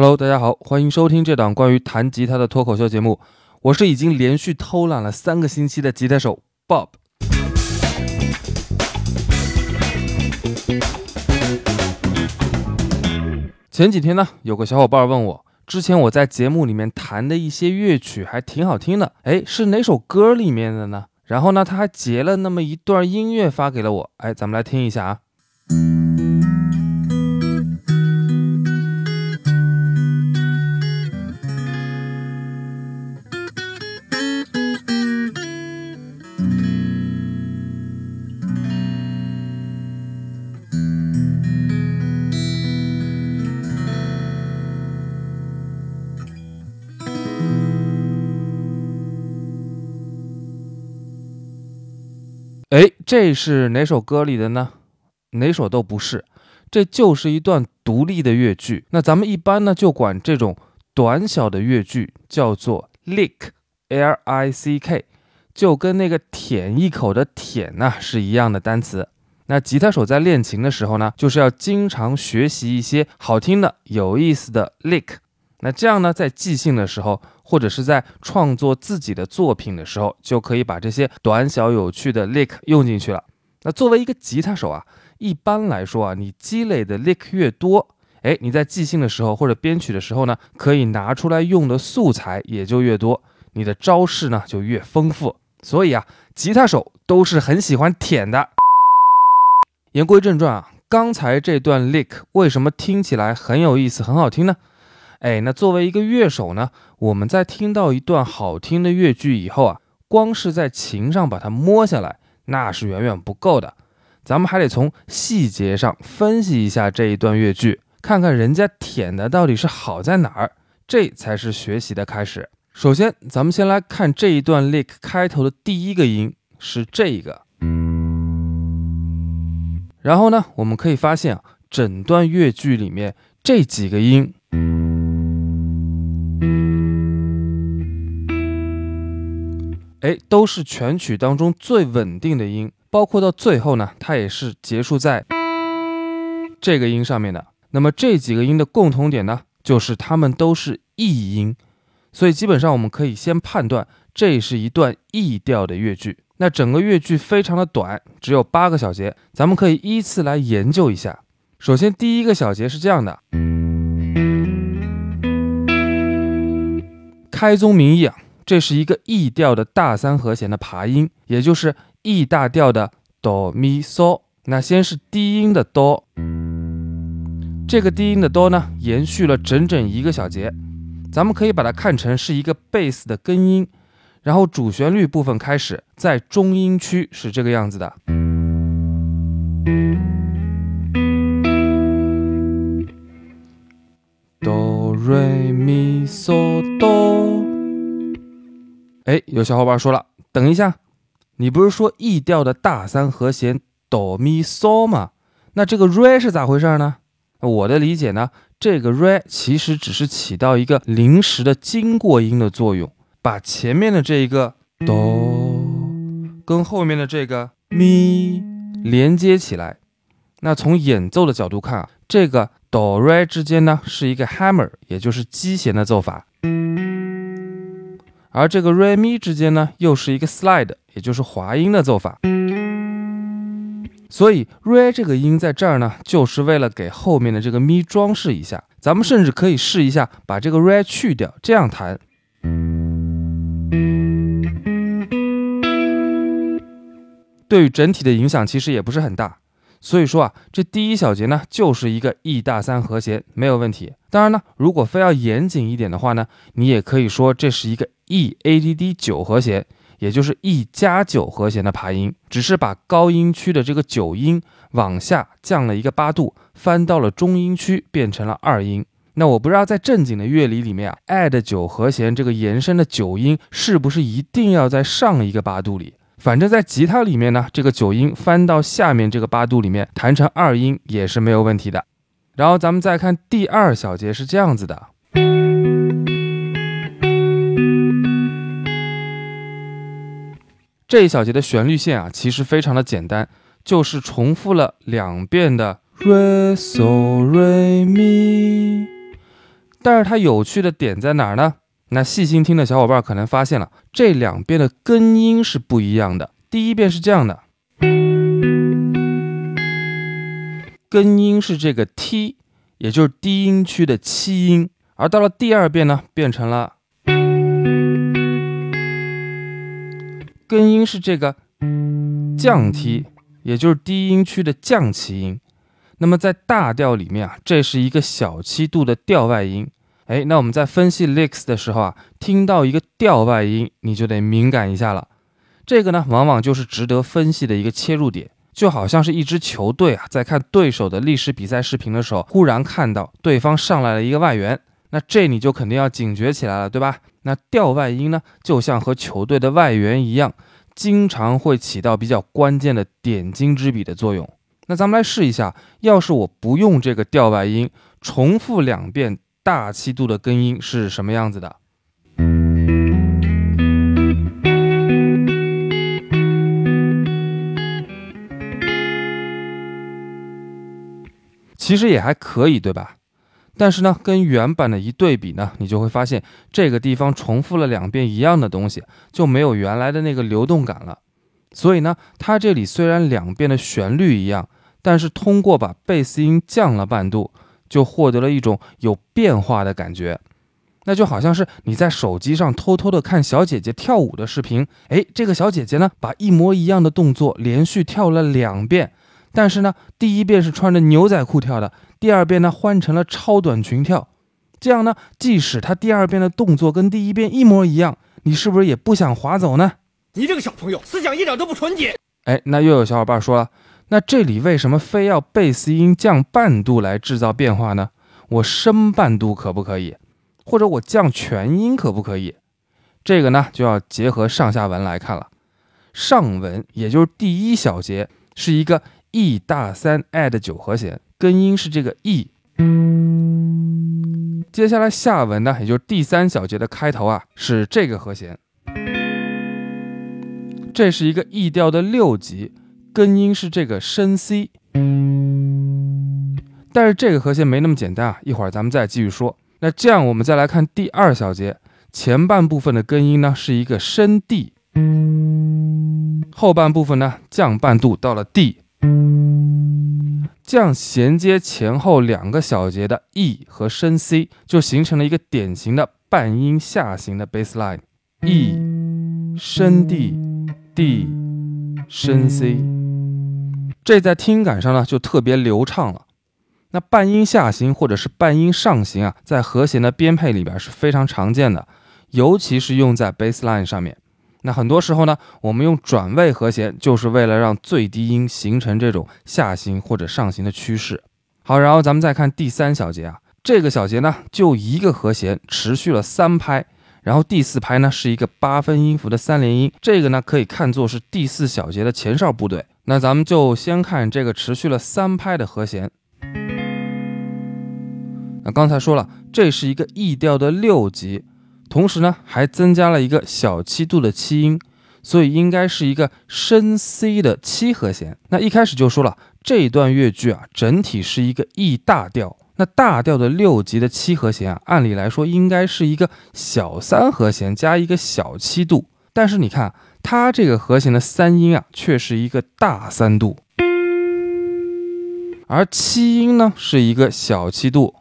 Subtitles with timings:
[0.00, 3.18] Hello，大家好，欢迎收听这档关于弹吉他的脱口秀节目。
[3.62, 6.90] 我是已经连续偷懒了三个星期的吉他手 Bob。
[13.72, 21.06] 前几天呢，有个小伙伴问我，之前我在节目里面弹的一些乐曲还挺好听的，哎，是哪首歌里面的呢？
[21.24, 25.18] 然后呢，他还截了那么一段音乐发给了我，哎，咱们来听一下啊。
[53.08, 54.68] 这是哪首歌里的呢？
[55.30, 56.26] 哪首都不是，
[56.70, 58.84] 这就是一段独立的乐句。
[58.90, 60.54] 那咱们一般呢就管这种
[60.92, 65.06] 短小的乐句叫做 lick，l i c k，
[65.54, 69.08] 就跟那个舔一口的舔呢是一样的单词。
[69.46, 75.16] 那吉他手在练琴的时候呢，就是要经常学习一些好听的、有意思的 lick。
[75.60, 83.24] 那这样呢，在即兴的时候，或者是在创作自己的作品的时候，就可以把这些短小有趣的 lick 用进去了。
[83.62, 84.84] 那作为一个吉他手啊，
[85.18, 87.88] 一般来说啊，你积累的 lick 越多，
[88.22, 93.20] 哎，你在即兴的时候或者编曲的时候呢，可以拿出来用的素材也就越多，
[93.54, 95.34] 你的招式呢就越丰富。
[95.62, 96.06] 所以啊，
[96.36, 98.50] 吉他手都是很喜欢舔的。
[99.90, 104.54] 言归正传啊，刚才这段 lick 为什么听起来很有意思、很好听呢？
[105.20, 113.74] 哎，那作为一个乐手呢，我们在听到一段好听的乐句以后啊，光是在琴上把它摸下来，那是远远不够的。
[114.24, 120.52] 咱们还得从细节上分析一下这一段乐句，看看人家舔的到底是好在哪儿，
[120.86, 122.48] 这才是学习的开始。
[122.72, 127.42] 首先，咱们先来看这一段 lick 开头的第一个音是这个，
[130.00, 134.32] 然后呢，我们可以发现啊，整段乐句里面这几个音。
[140.00, 145.24] 哎，都是全曲当中最稳定的音，包括到最后呢，它也是结束在
[146.60, 147.48] 这个音上面的。
[147.72, 151.56] 那么这几个音的共同点呢，就是它们都是 E 音，
[152.12, 156.18] 所以基本上我们可以先判断这是一段 E 调的乐句。
[156.36, 161.24] 那整个乐句非常的短，只有八个小节，咱们可以依次来研究一下。
[161.58, 163.18] 首先第一个小节是这样的，
[167.32, 168.16] 开宗明义啊。
[168.48, 174.22] 这是一个 E 调的大三和弦的爬音，也就是 E 大调的哆咪嗦。
[174.46, 176.02] 那先是低音的哆，
[177.68, 180.50] 这个低音的哆呢，延续了整整一个小节。
[181.12, 183.68] 咱们可以把它看成是一个贝斯的根音，
[184.22, 187.92] 然后主旋律部分开始，在中音区是这个样子的，
[194.40, 197.27] 哆瑞咪嗦哆。
[199.08, 200.74] 哎，有小伙伴说了，等一下，
[201.38, 203.58] 你不是说 E 调的大三和弦
[203.88, 205.12] 哆咪嗦吗？
[205.54, 206.96] 那这个 re 是咋回事呢？
[207.40, 208.28] 我的理解呢，
[208.60, 212.92] 这个 re 其实只是起到一个临时的经过音的作用，
[213.22, 215.64] 把前面的这一个哆
[216.44, 218.42] 跟后面的这个咪
[218.84, 219.78] 连接起来。
[220.40, 226.26] 那从演奏的角度看啊，这个哆 re 之间呢是一个 hammer，也就是击弦的奏法。
[228.30, 232.18] 而这个 re mi 之间呢，又是一个 slide，也就是滑音的奏法。
[234.10, 238.64] 所以 re 这个音在这儿呢，就是为了给后面的这个咪装饰一下。
[238.80, 241.98] 咱们甚至可以试一下，把这个 re 去掉，这样弹。
[247.48, 249.38] 对于整体的影响其实也不是很大。
[249.80, 253.92] 所以说啊，这第一小节呢，就是一个 E 大三和弦，没有问题。
[254.10, 259.64] 当然呢，如果非要严谨一点的话呢，你也可以说这是一个 E A D D 九和弦，
[259.98, 268.84] 也就是 E 加九和弦的爬音，只是把高音区的这个九音往下降了一个八度，翻到了中音区，变成了二音。
[269.14, 275.94] 那我不知道在正经的乐理里面啊，add 九和弦这个延伸的九音是不是一定要在上一个八度里？
[276.18, 281.84] 反正，在吉他里面呢，这个九音翻到下面这个八度里面，弹成二音也是没有问题的。
[282.36, 284.88] 然后咱们再看第二小节是这样子的，
[290.88, 293.28] 这一小节的旋律线啊，其实非常的简单，
[293.62, 298.86] 就是重复了两遍的 re so re mi，
[299.82, 301.56] 但是它有趣的点在哪儿呢？
[301.90, 306.30] 那细心听的小伙伴可能发现了，这两遍的根音是不一样的。
[306.48, 307.40] 第一遍是这样的，
[310.88, 312.36] 根音是这个 t，
[312.78, 316.76] 也就是低音区的七音，而到了第二遍呢，变成了
[320.48, 321.36] 根音是这个
[322.38, 323.04] 降 t，
[323.42, 325.38] 也就是低音区的降七音。
[325.98, 329.68] 那么在大调里面啊，这是一个小七度的调外音。
[330.06, 335.08] 哎，那我们在分析 licks 的时候啊，听到一个调外音，你就得敏感一下了。
[335.66, 344.58] 这个呢，往往就是值得分析的一个切入点，就好像是一支球队啊，在看对手的历史比赛视频的时候，忽然看到对方上来了一个外援，
[344.90, 347.00] 那这你就肯定要警觉起来了，对吧？
[347.28, 350.32] 那调外音呢，就像和球队的外援一样，
[350.74, 354.26] 经常会起到比较关键的点睛之笔的作用。
[354.68, 357.68] 那咱们来试一下，要是我不用这个调外音，
[358.00, 359.18] 重复两遍。
[359.42, 361.56] 大七度的根音是什么样子的？
[371.56, 372.97] 其实也还可以，对吧？
[373.58, 376.22] 但是呢，跟原版的一对比呢，你就会发现
[376.52, 378.82] 这个地方重复了两遍一样的东西，
[379.12, 381.00] 就没有原来的那个流动感了。
[381.52, 384.48] 所以呢，它这里虽然两遍的旋律一样，
[384.80, 387.30] 但是通过把贝斯音降了半度。
[387.70, 390.18] 就获得了一种有变化的感觉，
[390.84, 398.90] 那就好像是你在手机上偷偷的看小姐姐跳舞的视频，哎，这个小姐姐呢，把一模一样的动作连续跳了两遍，
[399.32, 404.08] 但是呢，第一遍是穿着牛仔裤跳的，第二遍呢换成了超短裙跳，
[404.60, 409.72] 这样呢，即使他第二遍的动作跟第一遍一模一样，你是不是也不想划走呢？
[410.14, 411.96] 你这个小朋友思想一点都不纯洁。
[412.24, 413.50] 哎，那又有小伙伴说了。
[413.88, 417.90] 那这里为什么非要贝斯音降半度来制造变化呢？
[418.28, 419.96] 我升半度可不可以？
[420.44, 422.34] 或者我降全音可不可以？
[423.02, 425.28] 这个呢就要结合上下文来看了。
[425.94, 432.30] 上文也就是第一小节是一个 E 大三 add 九和弦，根音是这个 E。
[434.52, 438.38] 接下来下文呢，也就是第三小节的开头啊，是这个和弦。
[440.72, 442.52] 这是一个 E 调的六级。
[442.92, 444.50] 根音是这个升 C，
[446.72, 448.18] 但是这个和弦没那么简单啊！
[448.22, 449.36] 一会儿咱们再继续说。
[449.60, 451.58] 那这样我们再来看第二小节
[451.92, 454.52] 前半部分的根音呢，是一个升 D，
[456.32, 458.58] 后半部分呢降半度到了 D，
[460.42, 468.58] 这样衔接前后两个小节的 E 和升 C，就形成了一个典型的半音下行的 bass line，E
[469.38, 471.08] 升 D，D
[471.88, 472.58] 升 C。
[473.84, 476.06] 这在听感上呢就特别流畅了。
[476.70, 481.66] 那半音下行或者是半音上行啊，在和弦的编配里边是非常常见的，
[482.10, 483.96] 尤其是用在 bass line 上面。
[484.42, 491.02] 那很多时候呢，我们用转位和弦就是为了让最低音形成这种下行或者上行的趋势。
[491.42, 496.66] 好，然后咱们再看第三小节啊，这个小节呢就一个和弦持续了三拍，
[497.02, 502.66] 然后第四拍呢是一个八分音符的三连音，这个呢可以看作是第四小节的前哨部队。
[502.84, 505.90] 那咱们就先看这个持续了三拍的和弦。
[508.44, 511.24] 那刚才说了，这是一个 E 调的六级，
[511.68, 514.58] 同时呢还增加了一个小七度的七音，
[515.02, 518.16] 所以应该是一个升 C 的七和弦。
[518.30, 522.36] 那一开始就说了，这一段乐句啊，整体是一个 E 大调。
[522.56, 529.74] 那大调的六级的七和弦啊，按理来说应该是一个小三和弦加一个小七度，但是你看。
[530.00, 533.36] 它这个和弦的三音啊，却是一个大三度，
[535.46, 537.96] 而七音呢是一个小七度，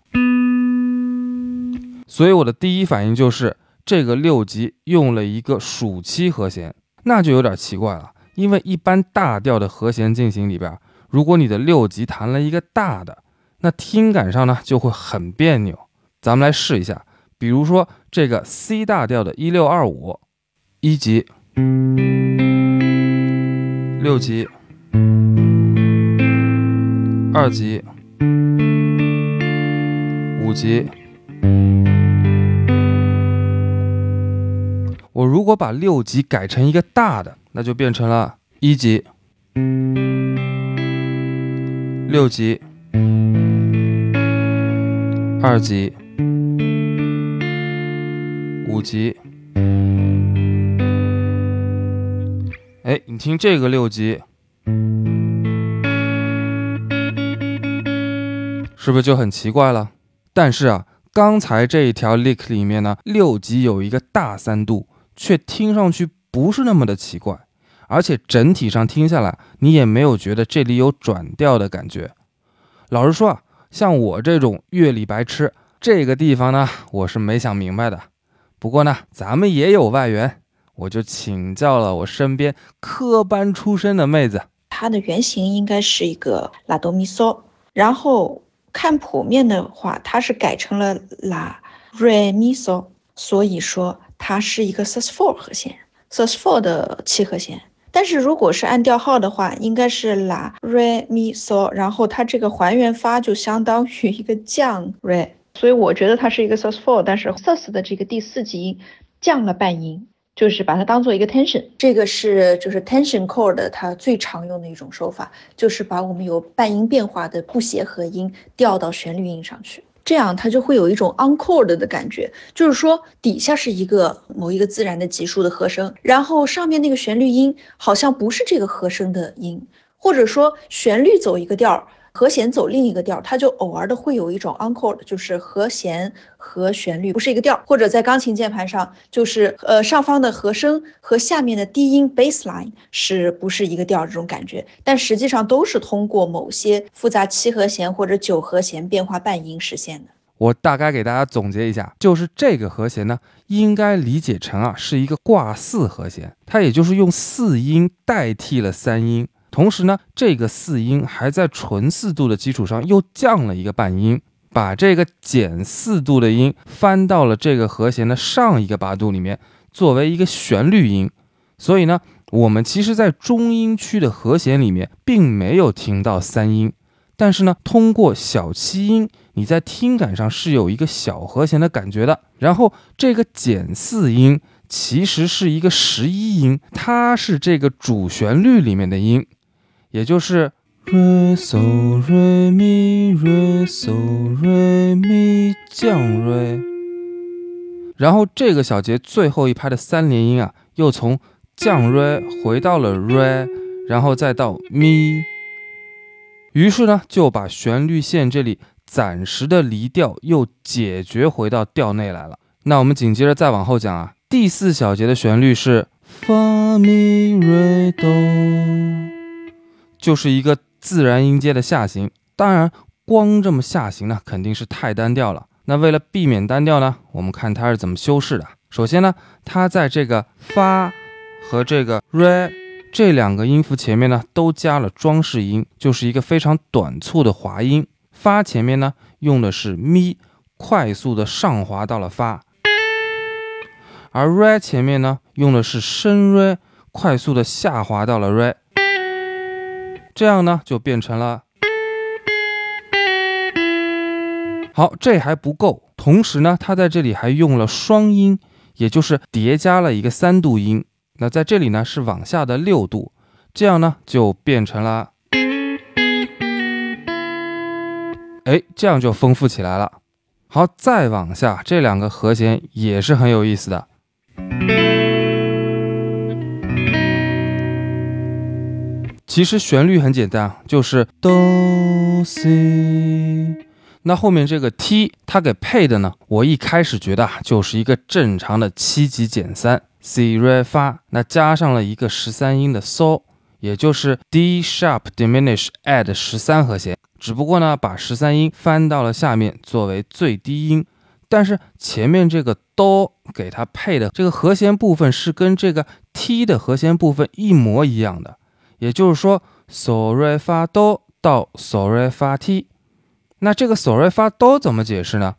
[2.08, 6.74] 所以我的第一反应就是这个六级用了一个属七和弦，
[7.04, 13.24] 那就有点奇怪了，因为一般大调的和弦进行里边，如果你的六级弹了一个大的，
[13.60, 15.78] 那听感上呢就会很别扭。
[16.22, 17.06] 咱们来试一下，
[17.38, 20.20] 比如说这个 C 大调的一六二五
[20.80, 21.26] 一级。
[24.00, 24.48] 六级，
[27.34, 27.84] 二级，
[30.44, 30.86] 五级。
[35.48, 39.06] 如果把六级改成一个大的，那就变成了一级、
[42.10, 42.60] 六级、
[45.42, 45.94] 二级、
[48.68, 49.16] 五级。
[52.84, 54.20] 哎，你听这个六级，
[58.76, 59.92] 是不是就很奇怪了？
[60.34, 67.38] 但是啊，刚才这一条 lick 里面呢，六级有一个大三度，却听上去不是那么的奇怪，
[67.88, 72.12] 而且整体上听下来，你也没有觉得这里有转调的感觉。
[72.88, 78.00] 老实说啊，像我这种乐理白痴，这个地方呢，我是没想明白的。
[78.60, 80.42] 不过呢，咱们也有外援，
[80.76, 84.44] 我就请教了我身边科班出身的妹子。
[84.70, 87.40] 它的原型应该是一个拉哆咪嗦，
[87.74, 91.60] 然后看谱面的话，它是改成了拉
[91.92, 95.76] 瑞咪嗦，所以说它是一个 sus four 和弦
[96.12, 97.62] ，sus four 的七和弦。
[97.92, 108.80] 但是如果是按调号的话，应该是拉瑞咪嗦，然后它这个还原发就相当于一个降瑞，所以我觉得它是一个 sus four，但是 sus 的这个第四级音
[109.22, 110.08] 降了半音。
[110.36, 131.88] 就是把它当做一个 tension，这个是就是 tension chord 它最常用的一种手法，就是把我们有半音变化的不协和音调到旋律音上去，这样它就会有一种 encore 的感觉，就是说底下是一个某一个自然的级数的和声，然后上面那个旋律音好像不是这个和声的音，或者说旋律走一个调儿。
[132.18, 150.06] 和弦走另一个调，它就偶尔的会有一种 encore，就是和弦和旋律不是一个调，或者在钢琴键盘上，就是呃上方的和声和下面的低音 bass line 是不是一个调这种感觉，但实际上都是通过某些复杂七和弦或者九和弦变化半音实现的。
[150.40, 159.28] 我大概给大家总结一下，就是这个和弦呢，应该理解成啊是一个挂四和弦，它也就是用四音代替了三音。
[159.58, 164.22] 同时呢，这个四音还在纯四度的基础上又降了一个半音，
[164.52, 169.40] 把这个减四度的音翻到了这个和弦的上一个八度里面，
[169.72, 171.10] 作为一个旋律音。
[171.58, 176.72] 所以呢，我们其实，在中音区的和弦里面，并没有听到三音，
[177.16, 182.20] 但是呢，通过小七音，你在听感上是有一个小和弦的感觉的。
[182.38, 189.26] 然后这个减四音其实是一个十一音，它是这个主旋律里面的音。
[189.98, 190.52] 也就是
[190.86, 193.92] re so re mi re so
[194.44, 196.62] re mi 降 re，
[197.96, 201.18] 然后这个小节最后一拍的三连音啊，又从
[201.56, 203.50] 降 re 回到了 re，
[203.90, 205.24] 然后再到 mi，
[206.54, 212.38] 于是呢就把旋律线这里暂时的离调又解决回到调内来了。
[212.66, 215.88] 那我们紧接着再往后讲啊，第四小节的旋律是
[216.22, 219.17] fa mi re do。
[219.98, 222.72] 就是一个自然音阶的下行，当然
[223.06, 225.48] 光这么下行呢，肯定是太单调了。
[225.66, 228.46] 那为了避免单调呢，我们看它是怎么修饰的。
[228.70, 229.14] 首先呢，
[229.44, 230.94] 它在这个发
[231.50, 232.52] 和这个 re
[232.92, 237.86] 这两个音符前面呢，都加了装饰音，就是一个非常短促的滑音。
[238.12, 240.18] 发前面呢，用的是咪，
[240.58, 242.40] 快速的上滑到了发；
[244.12, 246.58] 而 re 前面呢，用的是升 re，
[246.92, 248.56] 快速的下滑到了 re。
[250.18, 251.44] 这样呢，就变成了。
[254.74, 255.92] 好，这还不够。
[255.96, 258.40] 同时呢，它在这里还用了双音，
[258.78, 260.84] 也就是叠加了一个三度音。
[261.20, 263.12] 那在这里呢，是往下的六度。
[263.54, 265.12] 这样呢，就变成了。
[268.46, 270.00] 哎，这样就丰富起来了。
[270.48, 273.88] 好，再往下，这两个和弦也是很有意思的。
[279.38, 283.68] 其实旋律很简单，就是哆 C。
[284.02, 286.12] 那后面这个 T，它给配的呢？
[286.28, 293.22] 我一开始觉得啊，就是一个正常的七级减三 C Re Fa，那加上了一个十三音的 So，
[293.60, 296.98] 也就是 D Sharp Diminish Add 十三和弦。
[297.20, 300.84] 只不过呢，把十三音翻到了下面作为最低音，
[301.30, 308.40] 但是前面这个哆给它配的这个和弦部分是跟这个 T 的和弦部分一模一样的。
[308.80, 312.66] 也就是说，so re fa do 到 so re fa ti，
[313.40, 315.36] 那这个 so re fa do 怎么解释呢？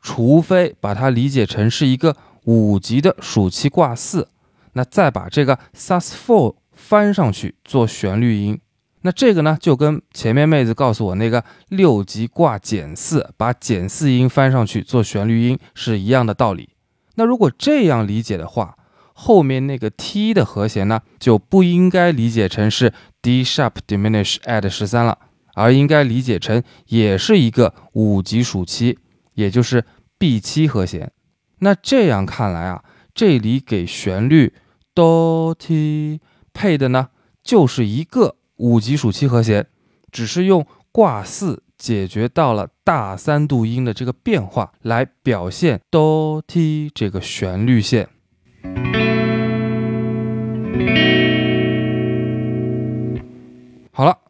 [0.00, 4.28] 除非把它理解成是一个五级的属七挂四，
[4.74, 8.60] 那再把这个 sus four 翻上去做旋律音，
[9.02, 16.70] 那这个呢就跟前面妹子告诉我那个六级挂减四，把减四音翻上去做旋律音是一样的道理。
[17.16, 18.77] 那如果这样理解的话，
[19.20, 25.18] 后面那个 T 的和弦呢，就不应该理解成是 D sharp diminish add 十三了，
[25.54, 28.96] 而应该理解成也是一个五级属七，
[29.34, 29.84] 也就是
[30.18, 31.10] B 七和弦。
[31.58, 34.54] 那这样看来啊，这里给旋律
[34.94, 36.20] 哆 T
[36.54, 37.08] 配的呢，
[37.42, 39.66] 就是一个五级属七和弦，
[40.12, 48.08] 只是用挂四解决到了大三度音的这个变化，来表现哆 t 这个旋律线。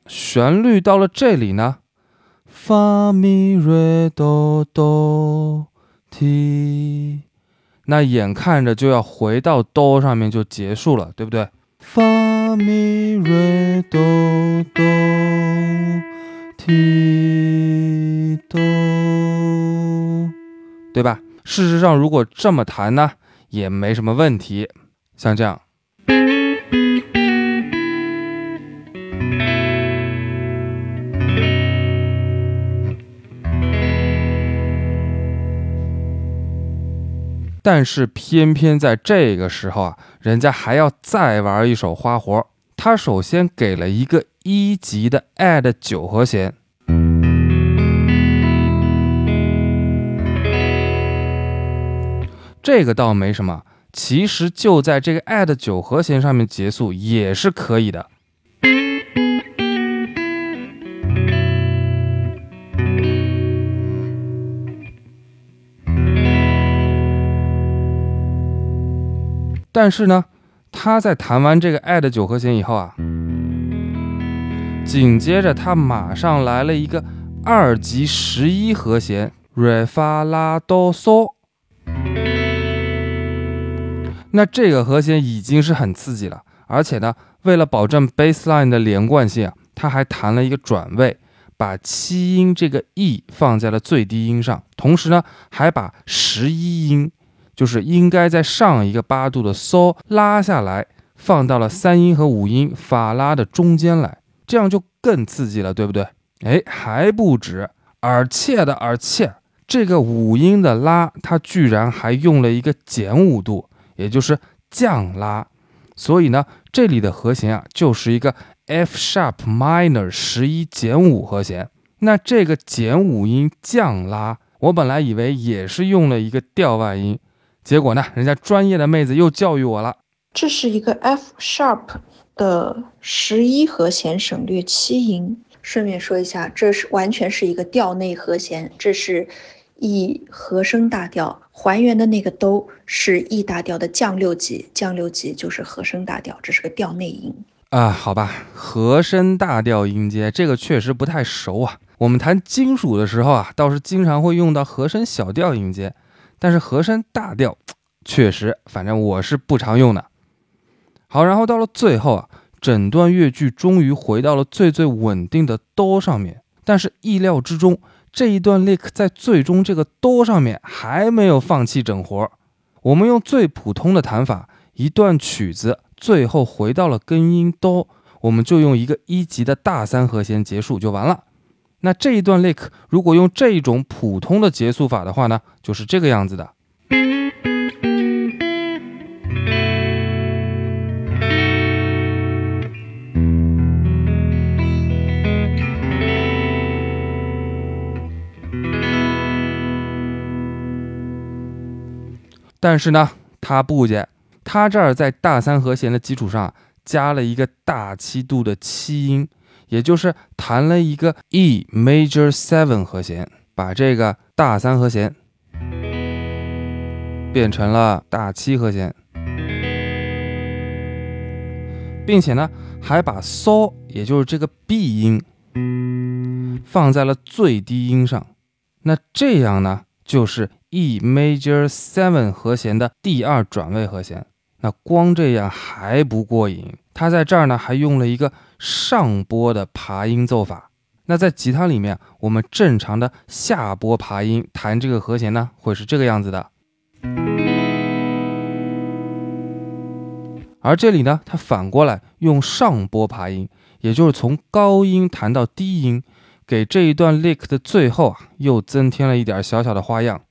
[0.08, 1.76] 旋律到了这里呢，
[2.46, 5.68] 发咪瑞哆哆
[6.10, 7.20] t，
[7.84, 11.48] 那眼看着就要回到哆上面就结束了，对不对？
[11.78, 14.00] 发咪瑞哆
[14.74, 14.82] 哆
[16.56, 18.58] t 哆，
[20.94, 21.20] 对吧？
[21.44, 23.12] 事实上，如果这么弹呢，
[23.50, 24.68] 也没什么问题，
[25.16, 25.60] 像这样。
[37.70, 42.46] 但是偏偏在这个时候啊，人家还要再玩一手花活。
[42.78, 46.54] 他首先给了一个一级的 add 九和弦，
[52.62, 58.06] 这个倒没什么，其实就在这个 add 九和弦上面结束也是可以的。
[69.80, 70.24] 但是呢，
[70.72, 72.96] 他在弹完这个 add 九和弦以后啊，
[74.84, 77.04] 紧接着他马上来了一个
[77.44, 81.28] 二级十一和弦 re fa la do so。
[84.32, 91.16] 那这个和弦已经是很刺激了，而且呢，为了保证 bassline 的连贯性啊，他还弹了一个转位，
[91.56, 97.12] 把七音这个 E 放在了最低音上，同时呢，还把十一音。
[97.58, 100.86] 就是应该在上一个八度的嗦拉下来，
[101.16, 106.06] 放到了三音和五音法拉的中间来，这样就更刺激了，对不对？
[106.42, 109.34] 哎，还不止，而且的而且，
[109.66, 114.38] 这个五音的拉，它居然还用了一个减五度，也就是
[114.70, 115.44] 降拉。
[115.96, 121.68] 所以呢，这里的和弦啊，就是一个 F sharp minor 十一减五和弦。
[121.98, 127.18] 那这个减五音降拉，我本来以为也是用了一个调外音。
[127.68, 128.02] 结果呢？
[128.14, 129.94] 人家专业的妹子又教育我了。
[130.32, 131.82] 这是一个 F sharp
[132.34, 135.44] 的十一和弦省略七音。
[135.60, 138.72] 顺便说一下，这是完全是一个调内和弦。
[138.78, 139.28] 这是
[139.80, 147.34] E 和声大调，还原的那个哆是 E 大调的降六级，降六级就是和声大调，这是个调内音
[147.68, 147.90] 啊。
[147.90, 151.76] 好吧，和声大调音阶这个确实不太熟啊。
[151.98, 155.92] 我们弹金属的时候啊，倒是经常会用到和声小调音阶。
[156.38, 157.56] 但是和声大调
[158.04, 160.06] 确实，反正我是不常用的。
[161.08, 162.28] 好，然后到了最后啊，
[162.60, 166.42] 整段乐句终于回到了最最稳定的哆上面。
[166.64, 167.78] 但是意料之中，
[168.12, 172.30] 这一段 lick 在最终这个哆上面还没有放弃整活儿。
[172.82, 177.88] 我们用最普通的弹法，一段曲子最后回到了根音哆，
[178.20, 181.24] 我们就用一个一级的大三和弦结束就完了。
[181.80, 186.50] 那这一段 lick 如果用这种普通的结束法的话呢，就是这个样子的。
[202.60, 203.08] 但是呢，
[203.40, 204.08] 他不减，
[204.42, 206.52] 他这儿在大三和弦的基础上
[206.84, 209.28] 加了一个大七度的七音。
[209.68, 215.14] 也就是弹了一个 E major seven 和弦，把这个大三和弦
[217.32, 218.94] 变成了大七和弦，
[222.06, 222.50] 并且呢，
[222.80, 225.22] 还把 So 也就是这个 B 音
[226.64, 228.26] 放在了最低音上。
[228.82, 234.24] 那这样呢，就是 E major seven 和弦的第二转位和弦。
[234.60, 240.72] 那光这样还不过瘾，他在这儿呢还用了一个上拨的爬音奏法。
[241.06, 246.50] 那在吉他里面，我们正常的下拨爬音弹这个和弦呢，会是这个样子的。
[250.60, 256.02] 而这里呢，它反过来用上拨爬音，也就是从高音弹到低音，
[256.48, 260.22] 给这一段 lick 的最后啊，又增添了一点小小的花样。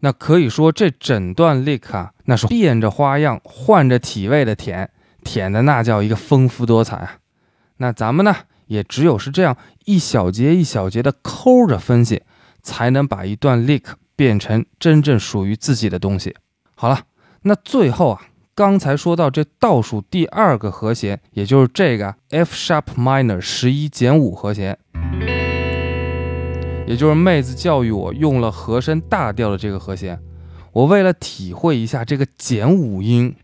[0.00, 4.90] 那可以说，这整段 lick 啊，那是变着花样、换着体位的舔，
[5.22, 7.18] 舔的那叫一个丰富多彩啊。
[7.76, 8.34] 那咱们呢，
[8.66, 12.22] 也只有是这样一小节一小节的抠着分析，
[12.62, 13.84] 才能把一段 lick
[14.16, 16.34] 变成真正属于自己的东西。
[16.74, 17.00] 好了，
[17.42, 18.22] 那最后啊，
[18.54, 24.78] 刚才说到这倒数第二个和弦，也就是这个 F sharp minor 十一减五和弦，
[26.90, 30.18] 也就是妹子教育我用了和声大调的这个和弦。
[30.72, 33.36] 我为了体会一下这个减五音，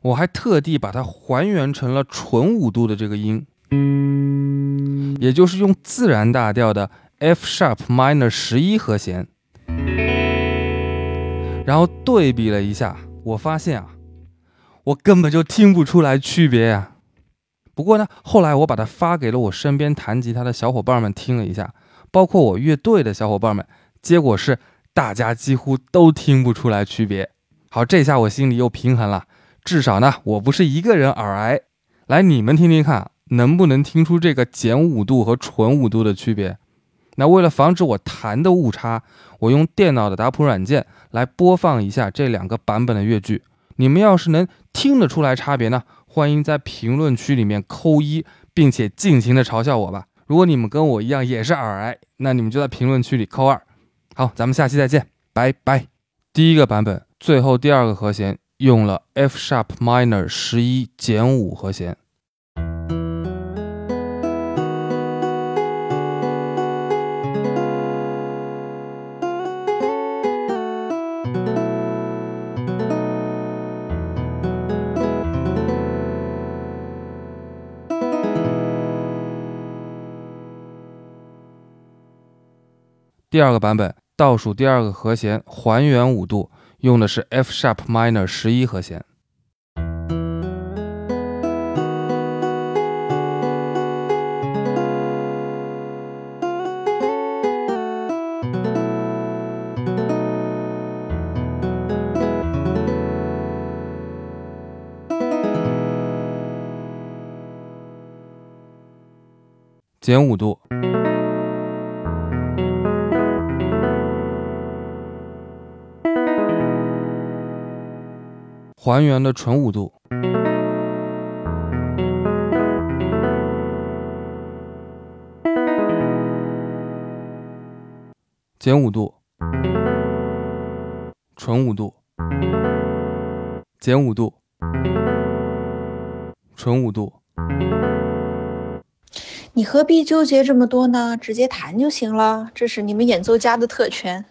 [0.00, 3.46] 我还特地把它还原成了纯五度的这个音，
[5.20, 9.26] 也就是用自然大调的 F sharp minor 十一和弦，
[11.66, 13.88] 然后对比了一下，我发现啊，
[14.84, 16.92] 我根本就听不出来区别呀。
[17.76, 21.72] 不过呢，后来我把它发给了我身边弹吉他的小伙伴们听了一下，
[22.10, 23.64] 包括我乐队的小伙伴们，
[24.02, 24.58] 结果是。
[24.96, 27.28] 大家几乎都听不出来区别。
[27.68, 29.24] 好，这下我心里又平衡了，
[29.62, 31.60] 至少呢，我不是一个人耳癌。
[32.06, 36.56] 来，你们听听看，能不能听出这个减五度和纯五度的区别？
[37.16, 39.02] 那为了防止我弹的误差，
[39.40, 43.42] 我用电脑的打谱软件来播放一下这两个版本的乐句。
[43.76, 45.82] 你们要是能听得出来差别呢，
[46.16, 48.24] 欢迎在评论区里面扣一，
[48.54, 50.06] 并且尽情的嘲笑我吧。
[50.24, 53.62] 如果你们跟我一样也是耳癌，那你们就在评论区里扣二。
[54.14, 55.88] 好，咱们下期再见，拜拜。
[56.32, 61.98] 第一个版本最后第二个和弦用了 F sharp minor 十一减五和弦。
[83.36, 83.94] 第二个版本。
[84.16, 89.04] 倒数第二个和弦还原五度，用的是 F sharp minor 十一和弦。
[110.00, 110.58] 减五度。
[118.86, 119.92] 还原了纯五度，
[128.60, 129.14] 减五度，
[131.34, 131.94] 纯五度，
[133.80, 134.34] 减五度，
[136.54, 137.12] 纯五度。
[139.54, 141.16] 你何必纠结这么多呢？
[141.16, 144.24] 直接弹就行了，这是你们演奏家的特权。